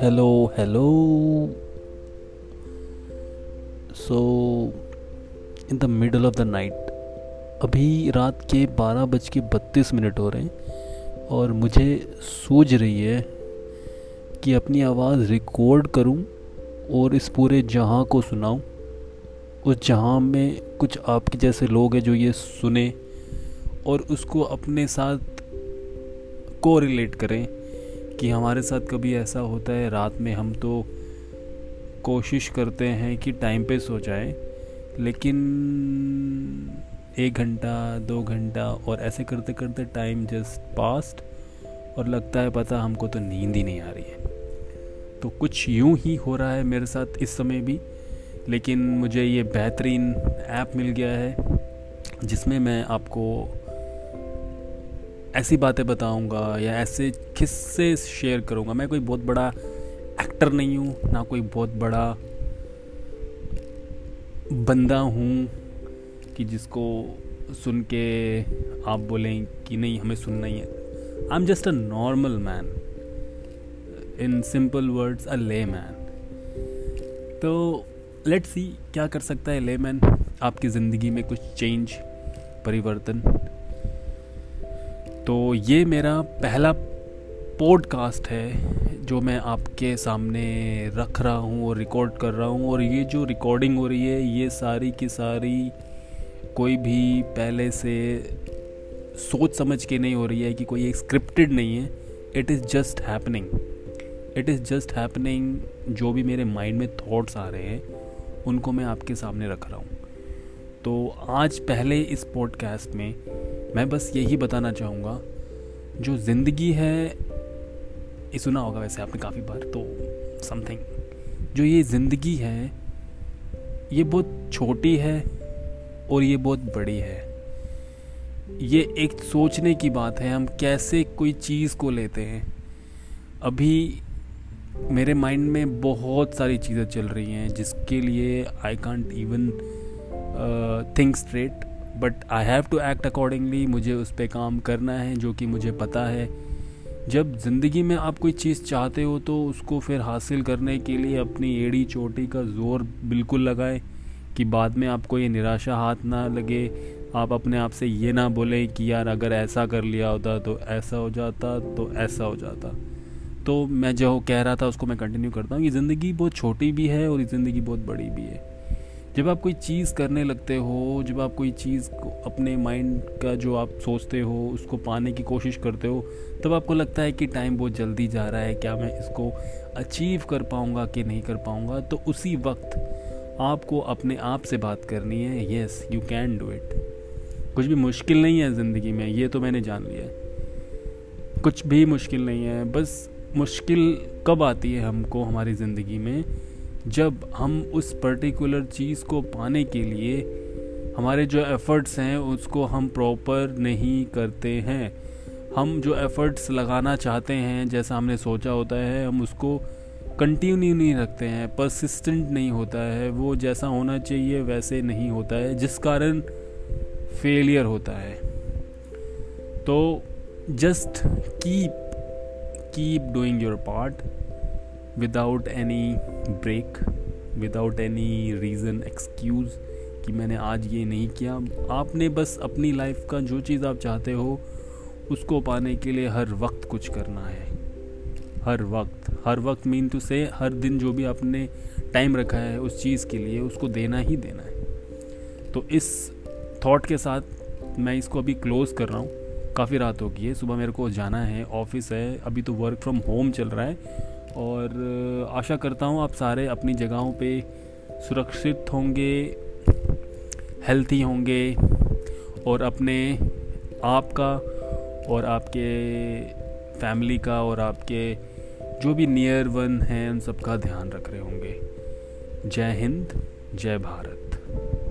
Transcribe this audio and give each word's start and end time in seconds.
Hello 0.00 0.52
hello 0.58 0.82
so 3.94 4.18
in 5.70 5.78
the 5.78 5.84
middle 5.84 6.26
of 6.26 6.34
the 6.34 6.40
night 6.40 6.72
अभी 7.62 8.10
रात 8.10 8.42
के 8.42 8.66
बारह 8.66 9.04
बज 9.04 9.28
के 9.28 9.40
बत्तीस 9.40 9.94
मिनट 9.94 10.18
हो 10.18 10.28
रहे 10.28 10.42
हैं 10.42 10.50
और 11.26 11.52
मुझे 11.52 12.14
सूझ 12.20 12.74
रही 12.74 13.02
है 13.02 13.26
कि 14.44 14.52
अपनी 14.52 14.82
आवाज़ 14.82 15.32
रिकॉर्ड 15.32 15.86
करूँ 15.86 16.24
और 16.92 17.14
इस 17.14 17.28
पूरे 17.28 17.62
जहाँ 17.62 18.04
को 18.04 18.20
सुनाऊं। 18.20 18.60
उस 19.66 19.76
जहाँ 19.86 20.20
में 20.20 20.76
कुछ 20.78 20.98
आपके 21.06 21.38
जैसे 21.38 21.66
लोग 21.66 21.94
हैं 21.94 22.02
जो 22.02 22.14
ये 22.14 22.32
सुने 22.32 22.94
और 23.86 24.00
उसको 24.00 24.40
अपने 24.40 24.86
साथ 24.86 25.18
को 26.66 26.78
रिलेट 26.78 27.14
करें 27.14 27.46
कि 28.20 28.28
हमारे 28.30 28.62
साथ 28.62 28.80
कभी 28.80 29.14
ऐसा 29.14 29.40
होता 29.40 29.72
है, 29.72 29.90
रात 29.90 30.14
में 30.20 30.32
हम 30.34 30.52
तो 30.52 30.84
कोशिश 32.02 32.48
करते 32.48 32.84
हैं 32.84 33.16
कि 33.18 33.32
टाइम 33.32 33.64
पे 33.64 33.78
सो 33.78 33.98
जाए, 34.00 34.34
लेकिन 35.00 35.36
एक 37.18 37.34
घंटा, 37.34 37.98
दो 37.98 38.22
घंटा 38.22 38.64
और 38.64 39.00
ऐसे 39.00 39.24
करते 39.24 39.52
करते 39.52 39.84
टाइम 39.84 40.26
जस्ट 40.26 40.60
पास्ट 40.76 41.22
और 41.98 42.08
लगता 42.08 42.40
है 42.40 42.50
पता 42.50 42.80
हमको 42.80 43.08
तो 43.08 43.18
नींद 43.18 43.56
ही 43.56 43.62
नहीं 43.62 43.80
आ 43.80 43.90
रही 43.90 44.04
है। 44.04 45.20
तो 45.20 45.28
कुछ 45.28 45.68
यूँ 45.68 45.96
ही 45.98 46.14
हो 46.16 46.36
रहा 46.36 46.52
है 46.52 46.62
मेरे 46.62 46.86
साथ 46.86 47.22
इस 47.22 47.36
समय 47.36 47.60
भी, 47.60 47.80
लेकिन 48.48 48.78
मुझे 48.78 49.24
ये 49.24 49.42
बेहतरीन 49.42 50.14
ऐप 50.46 50.72
मिल 50.76 50.90
गया 50.90 51.10
है, 51.10 51.36
जिसमें 52.24 52.58
मैं 52.58 52.84
आपको 52.84 53.26
ऐसी 55.36 55.56
बातें 55.56 55.84
बताऊँगा 55.86 56.58
या 56.58 56.76
ऐसे 56.80 57.10
किस्से 57.38 57.96
शेयर 57.96 58.40
करूँगा। 58.40 58.72
मैं 58.72 58.88
कोई 58.88 58.98
बहुत 59.00 59.24
बड़ा 59.24 59.48
एक्टर 60.20 60.52
नहीं 60.52 60.76
हूँ, 60.76 60.96
ना 61.12 61.22
कोई 61.22 61.40
बहुत 61.40 61.70
बड़ा 61.78 62.16
बंदा 64.52 64.98
हूँ 64.98 65.48
कि 66.36 66.44
जिसको 66.44 66.84
सुन 67.54 67.80
के 67.92 68.40
आप 68.90 69.00
बोलें 69.00 69.46
कि 69.66 69.76
नहीं, 69.76 69.98
हमें 70.00 70.16
सुनना 70.16 70.46
ही 70.46 70.58
है। 70.58 70.66
I 71.32 71.36
am 71.36 71.46
just 71.46 71.68
a 71.68 71.70
normal 71.70 72.36
man 72.38 72.72
in 74.20 74.40
simple 74.42 74.88
words 74.88 75.26
a 75.26 75.34
layman 75.64 75.92
तो 77.42 77.84
लेट्स 78.26 78.48
सी 78.48 78.64
क्या 78.92 79.06
कर 79.06 79.20
सकता 79.20 79.52
है 79.52 79.60
ले 79.60 79.76
मैन 79.76 80.00
आपकी 80.42 80.68
ज़िंदगी 80.68 81.10
में 81.10 81.22
कुछ 81.24 81.38
चेंज 81.56 81.92
परिवर्तन? 82.66 83.22
तो 85.26 85.54
ये 85.54 85.84
मेरा 85.84 86.20
पहला 86.22 86.72
पॉडकास्ट 87.58 88.28
है, 88.28 88.52
जो 89.04 89.20
मैं 89.20 89.38
आपके 89.38 89.96
सामने 89.96 90.44
रख 90.94 91.20
रहा 91.20 91.36
हूँ 91.36 91.68
और 91.68 91.76
रिकॉर्ड 91.76 92.12
कर 92.12 92.32
रहा 92.32 92.48
हूँ। 92.48 92.70
और 92.70 92.82
ये 92.82 93.04
जो 93.04 93.24
रिकॉर्डिंग 93.24 93.78
हो 93.78 93.86
रही 93.86 94.06
है, 94.06 94.22
ये 94.22 94.50
सारी 94.50 94.90
की 94.90 95.08
सारी 95.08 95.72
कोई 96.56 96.76
भी 96.76 97.22
पहले 97.22 97.70
से 97.70 97.96
सोच 99.16 99.54
समझ 99.54 99.84
के 99.84 99.98
नहीं 99.98 100.14
हो 100.14 100.26
रही 100.26 100.42
है 100.42 100.54
कि 100.54 100.64
कोई 100.64 100.88
एक 100.88 100.96
स्क्रिप्टेड 100.96 101.52
नहीं 101.52 101.76
है। 101.76 101.90
It 102.36 102.50
is 102.50 102.62
just 102.62 103.00
happening 103.00 103.46
it 104.36 104.48
is 104.48 104.62
just 104.62 104.92
happening 104.92 105.58
जो 105.88 106.12
भी 106.12 106.22
मेरे 106.22 106.44
माइंड 106.44 106.78
में 106.78 106.88
थॉट्स 106.96 107.36
आ 107.36 107.48
रहे 107.48 107.62
हैं, 107.62 107.82
उनको 108.46 108.72
मैं 108.72 108.84
आपके 108.84 109.14
सामने 109.14 109.48
रख 109.48 109.70
रहा 109.70 109.76
हूँ। 109.76 109.88
तो 110.84 111.14
आज 111.28 111.58
पहले 111.58 112.00
इस 112.00 112.24
पॉडकास्ट 112.24 112.94
में 112.94 113.14
मैं 113.76 113.88
बस 113.88 114.10
यही 114.16 114.36
बताना 114.36 114.70
चाहूँगा, 114.72 115.18
जो 116.00 116.16
ज़िंदगी 116.18 116.70
है, 116.72 117.06
ये 117.06 118.38
सुना 118.38 118.60
होगा 118.60 118.80
वैसे 118.80 119.02
आपने 119.02 119.20
काफ़ी 119.20 119.40
बार 119.40 119.58
तो 119.74 119.82
समथिंग 120.44 120.78
जो 121.56 121.64
ये 121.64 121.82
ज़िंदगी 121.82 122.34
है, 122.36 122.72
ये 123.92 124.04
बहुत 124.04 124.48
छोटी 124.52 124.96
है 124.96 125.18
और 126.10 126.22
ये 126.22 126.36
बहुत 126.36 126.58
बड़ी 126.76 126.96
है। 126.96 127.20
ये 128.62 128.80
एक 128.98 129.22
सोचने 129.22 129.74
की 129.74 129.90
बात 129.90 130.20
है, 130.20 130.32
हम 130.32 130.46
कैसे 130.60 131.04
कोई 131.18 131.32
चीज़ 131.32 131.76
को 131.76 131.90
लेते 131.90 132.20
हैं। 132.22 132.42
अभी 133.42 134.00
मेरे 134.90 135.14
माइंड 135.14 135.48
में 135.50 135.80
बहुत 135.80 136.34
सारी 136.34 136.58
चीज़ें 136.58 136.84
चल 136.86 137.08
रही 137.08 137.32
हैं, 137.32 137.48
जिसके 137.50 138.00
लिए 138.00 138.44
I 138.64 138.76
can't 138.78 139.12
even 139.14 139.50
think 140.98 141.16
straight 141.16 141.64
but 141.98 142.24
I 142.30 142.44
have 142.44 142.64
to 142.70 142.78
act 142.80 143.06
accordingly 143.06 143.66
मुझे 143.66 143.92
उस 143.94 144.10
पर 144.12 144.26
काम 144.26 144.58
करना 144.60 144.92
है 144.92 145.14
जो 145.16 145.32
कि 145.32 145.46
मुझे 145.46 145.72
पता 145.72 146.06
है। 146.06 146.28
जब 147.10 147.36
ज़िंदगी 147.38 147.82
में 147.82 147.94
आप 147.96 148.18
कोई 148.18 148.32
चीज़ 148.34 148.62
चाहते 148.64 149.02
हो 149.02 149.18
तो 149.18 149.44
उसको 149.44 149.78
फिर 149.80 150.00
हासिल 150.00 150.42
करने 150.42 150.78
के 150.78 150.96
लिए 150.98 151.16
अपनी 151.18 151.54
एड़ी 151.56 151.84
चोटी 151.84 152.26
का 152.26 152.42
ज़ोर 152.44 152.82
बिल्कुल 153.04 153.40
लगाएँ 153.40 153.80
कि 154.36 154.44
बाद 154.46 154.76
में 154.76 154.86
आपको 154.88 155.18
ये 155.18 155.28
निराशा 155.28 155.76
हाथ 155.76 156.04
ना 156.04 156.26
लगे। 156.28 156.66
आप 157.16 157.32
अपने 157.32 157.58
आप 157.58 157.70
से 157.70 157.86
ये 157.86 158.12
ना 158.12 158.28
बोलें 158.30 158.66
कि 158.68 158.90
यार, 158.92 159.08
अगर 159.08 159.32
ऐसा 159.32 159.66
कर 159.66 159.84
लिया 159.84 160.08
होता 160.08 160.38
तो 160.38 160.58
ऐसा 160.60 160.96
हो 160.96 161.10
जाता 161.10 161.58
तो 161.76 161.90
ऐसा 161.94 162.24
हो 162.24 162.36
जाता। 162.36 162.74
तो 163.46 163.66
मैं 163.66 163.94
जो 163.96 164.18
कह 164.20 164.42
रहा 164.42 164.56
था, 164.56 164.66
उसको 164.66 164.86
मैं 164.86 164.96
कंटिन्यू 164.98 165.30
करता 165.30 165.54
हूँ 165.54 165.64
ये 165.64 165.70
ज़िंदगी 165.70 166.12
बहुत 166.12 166.34
छोटी 166.34 166.70
भी 166.72 166.86
है 166.88 167.08
और 167.08 167.20
ये 167.20 167.26
ज़िंदगी 167.26 167.60
बहुत 167.60 167.86
बड़ी 167.86 168.10
भी 168.10 168.22
है। 168.22 168.55
जब 169.16 169.28
आप 169.28 169.40
कोई 169.40 169.52
चीज़ 169.52 169.94
करने 169.94 170.24
लगते 170.24 170.56
हो, 170.56 171.02
जब 171.06 171.20
आप 171.20 171.34
कोई 171.34 171.50
चीज़ 171.50 171.88
को 171.90 172.10
अपने 172.26 172.56
माइंड 172.56 173.00
का 173.22 173.34
जो 173.34 173.54
आप 173.54 173.68
सोचते 173.84 174.20
हो, 174.20 174.48
उसको 174.48 174.76
पाने 174.76 175.12
की 175.12 175.22
कोशिश 175.22 175.56
करते 175.56 175.88
हो, 175.88 176.00
तब 176.44 176.52
आपको 176.52 176.74
लगता 176.74 177.02
है 177.02 177.12
कि 177.12 177.26
टाइम 177.26 177.56
बहुत 177.56 177.76
जल्दी 177.76 178.06
जा 178.08 178.28
रहा 178.28 178.40
है, 178.40 178.54
क्या 178.54 178.74
मैं 178.76 178.98
इसको 179.00 179.30
अचीव 179.76 180.22
कर 180.30 180.42
पाऊँगा 180.42 180.86
कि 180.86 181.04
नहीं 181.04 181.22
कर 181.22 181.36
पाऊँगा? 181.36 181.80
तो 181.80 182.00
उसी 182.08 182.36
वक्त 182.36 182.76
आपको 183.40 183.80
अपने 183.80 184.16
आप 184.16 184.42
से 184.42 184.56
बात 184.56 184.84
करनी 184.84 185.22
है 185.24 185.52
yes 185.52 185.86
you 185.92 186.00
can 186.00 186.36
do 186.38 186.50
it 186.52 186.70
कुछ 187.56 187.66
भी 187.66 187.74
मुश्किल 187.74 188.22
नहीं 188.22 188.38
है 188.40 188.54
ज़िंदगी 188.54 188.92
में, 188.92 189.06
ये 189.06 189.28
तो 189.28 189.40
मैंने 189.40 189.60
जान 189.60 189.86
लिया 189.86 191.40
कुछ 191.40 191.66
भी 191.66 191.84
मुश्किल 191.86 192.26
नहीं 192.26 192.44
है, 192.44 192.64
बस 192.64 193.08
मुश्किल 193.36 193.96
कब 194.26 194.42
आती 194.42 194.72
है 194.74 194.84
हमको, 194.84 195.22
हमारी 195.22 195.54
ज़िंदगी 195.54 195.98
में? 195.98 196.24
जब 196.88 197.32
हम 197.36 197.70
उस 197.74 197.92
पर्टिकुलर 197.92 198.64
चीज़ 198.64 199.04
को 199.04 199.20
पाने 199.20 199.64
के 199.64 199.82
लिए 199.82 200.20
हमारे 200.96 201.26
जो 201.26 201.40
एफ़र्ट्स 201.40 201.98
हैं, 201.98 202.16
उसको 202.16 202.64
हम 202.64 202.88
प्रॉपर 202.88 203.56
नहीं 203.58 204.04
करते 204.04 204.48
हैं। 204.48 204.92
हम 205.56 205.80
जो 205.80 205.96
एफ़र्ट्स 205.96 206.50
लगाना 206.50 206.96
चाहते 206.96 207.32
हैं, 207.32 207.68
जैसा 207.68 207.96
हमने 207.96 208.16
सोचा 208.16 208.50
होता 208.50 208.76
है, 208.76 209.06
हम 209.06 209.22
उसको 209.22 209.62
कंटिन्यू 210.20 210.74
नहीं 210.74 210.94
रखते 210.94 211.24
हैं 211.24 211.56
परसिस्टेंट 211.56 212.30
नहीं 212.30 212.50
होता 212.50 212.78
है, 212.78 213.10
वो 213.10 213.36
जैसा 213.36 213.66
होना 213.66 213.98
चाहिए 213.98 214.40
वैसे 214.40 214.82
नहीं 214.82 215.10
होता 215.10 215.36
है, 215.36 215.54
जिस 215.54 215.78
कारण 215.78 216.20
फेलियर 217.22 217.64
होता 217.64 217.92
है। 217.92 218.14
तो 219.64 220.02
just 220.50 221.02
keep 221.06 221.82
keep 222.74 223.02
doing 223.02 223.42
your 223.42 223.54
part 223.54 223.94
without 224.98 225.48
any 225.48 225.96
break 226.28 226.78
without 227.38 227.80
any 227.80 228.38
reason 228.40 228.82
excuse 228.82 229.48
कि 230.06 230.12
मैंने 230.12 230.36
आज 230.36 230.66
ये 230.66 230.84
नहीं 230.84 231.08
किया। 231.08 231.34
आपने 231.70 232.08
बस 232.08 232.38
अपनी 232.42 232.72
लाइफ 232.72 233.06
का 233.10 233.20
जो 233.20 233.40
चीज़ 233.40 233.66
आप 233.66 233.76
चाहते 233.76 234.12
हो, 234.12 234.40
उसको 235.10 235.40
पाने 235.40 235.76
के 235.76 235.92
लिए 235.92 236.08
हर 236.08 236.28
वक्त 236.28 236.64
कुछ 236.64 236.88
करना 236.88 237.20
है। 237.20 237.48
हर 238.42 238.62
वक्त। 238.62 239.18
हर 239.24 239.40
वक्त 239.40 239.66
मीन 239.66 239.88
टू 239.88 240.00
से 240.00 240.30
हर 240.34 240.52
दिन 240.52 240.78
जो 240.78 240.92
भी 240.92 241.04
आपने 241.04 241.48
टाइम 241.92 242.16
रखा 242.16 242.38
है 242.38 242.60
उस 242.60 242.82
चीज़ 242.82 243.06
के 243.06 243.18
लिए 243.18 243.40
उसको 243.40 243.68
देना 243.68 243.98
ही 243.98 244.16
देना 244.16 244.42
है। 244.42 244.64
तो 245.52 245.64
इस 245.70 246.12
थॉट 246.64 246.86
के 246.86 246.98
साथ 246.98 247.20
मैं 247.78 247.94
इसको 247.94 248.18
अभी 248.18 248.34
क्लोज़ 248.34 248.74
कर 248.74 248.88
रहा 248.88 248.98
हूँ। 248.98 249.10
काफ़ी 249.56 249.78
रात 249.78 250.02
हो 250.02 250.08
गई 250.08 250.24
है, 250.24 250.34
सुबह 250.34 250.56
मेरे 250.56 250.72
को 250.72 250.90
जाना 250.90 251.24
है 251.24 251.44
ऑफ़िस 251.44 251.92
है, 251.92 252.18
अभी 252.18 252.42
तो 252.42 252.52
वर्क 252.52 252.78
फ्रॉम 252.78 252.96
होम 252.96 253.30
चल 253.30 253.48
रहा 253.48 253.66
है। 253.66 254.15
और 254.36 255.28
आशा 255.30 255.56
करता 255.56 255.86
हूँ 255.86 256.02
आप 256.02 256.12
सारे 256.12 256.46
अपनी 256.46 256.74
जगहों 256.74 257.12
पे 257.12 257.44
सुरक्षित 257.90 258.64
होंगे 258.72 259.36
हेल्थी 260.68 261.02
होंगे 261.02 261.56
और 262.46 262.62
अपने 262.62 263.18
आप 263.84 264.10
का 264.20 264.32
और 265.14 265.24
आपके 265.24 265.68
फैमिली 266.80 267.18
का 267.18 267.42
और 267.42 267.60
आपके 267.60 268.14
जो 268.82 268.94
भी 268.94 269.06
नियर 269.06 269.48
वन 269.48 269.82
हैं, 269.82 270.10
उन 270.10 270.20
सब 270.20 270.40
का 270.40 270.56
ध्यान 270.56 270.90
रख 270.90 271.10
रहे 271.10 271.20
होंगे। 271.20 271.60
जय 272.48 272.72
हिंद, 272.72 273.22
जय 273.54 273.78
भारत। 273.78 274.85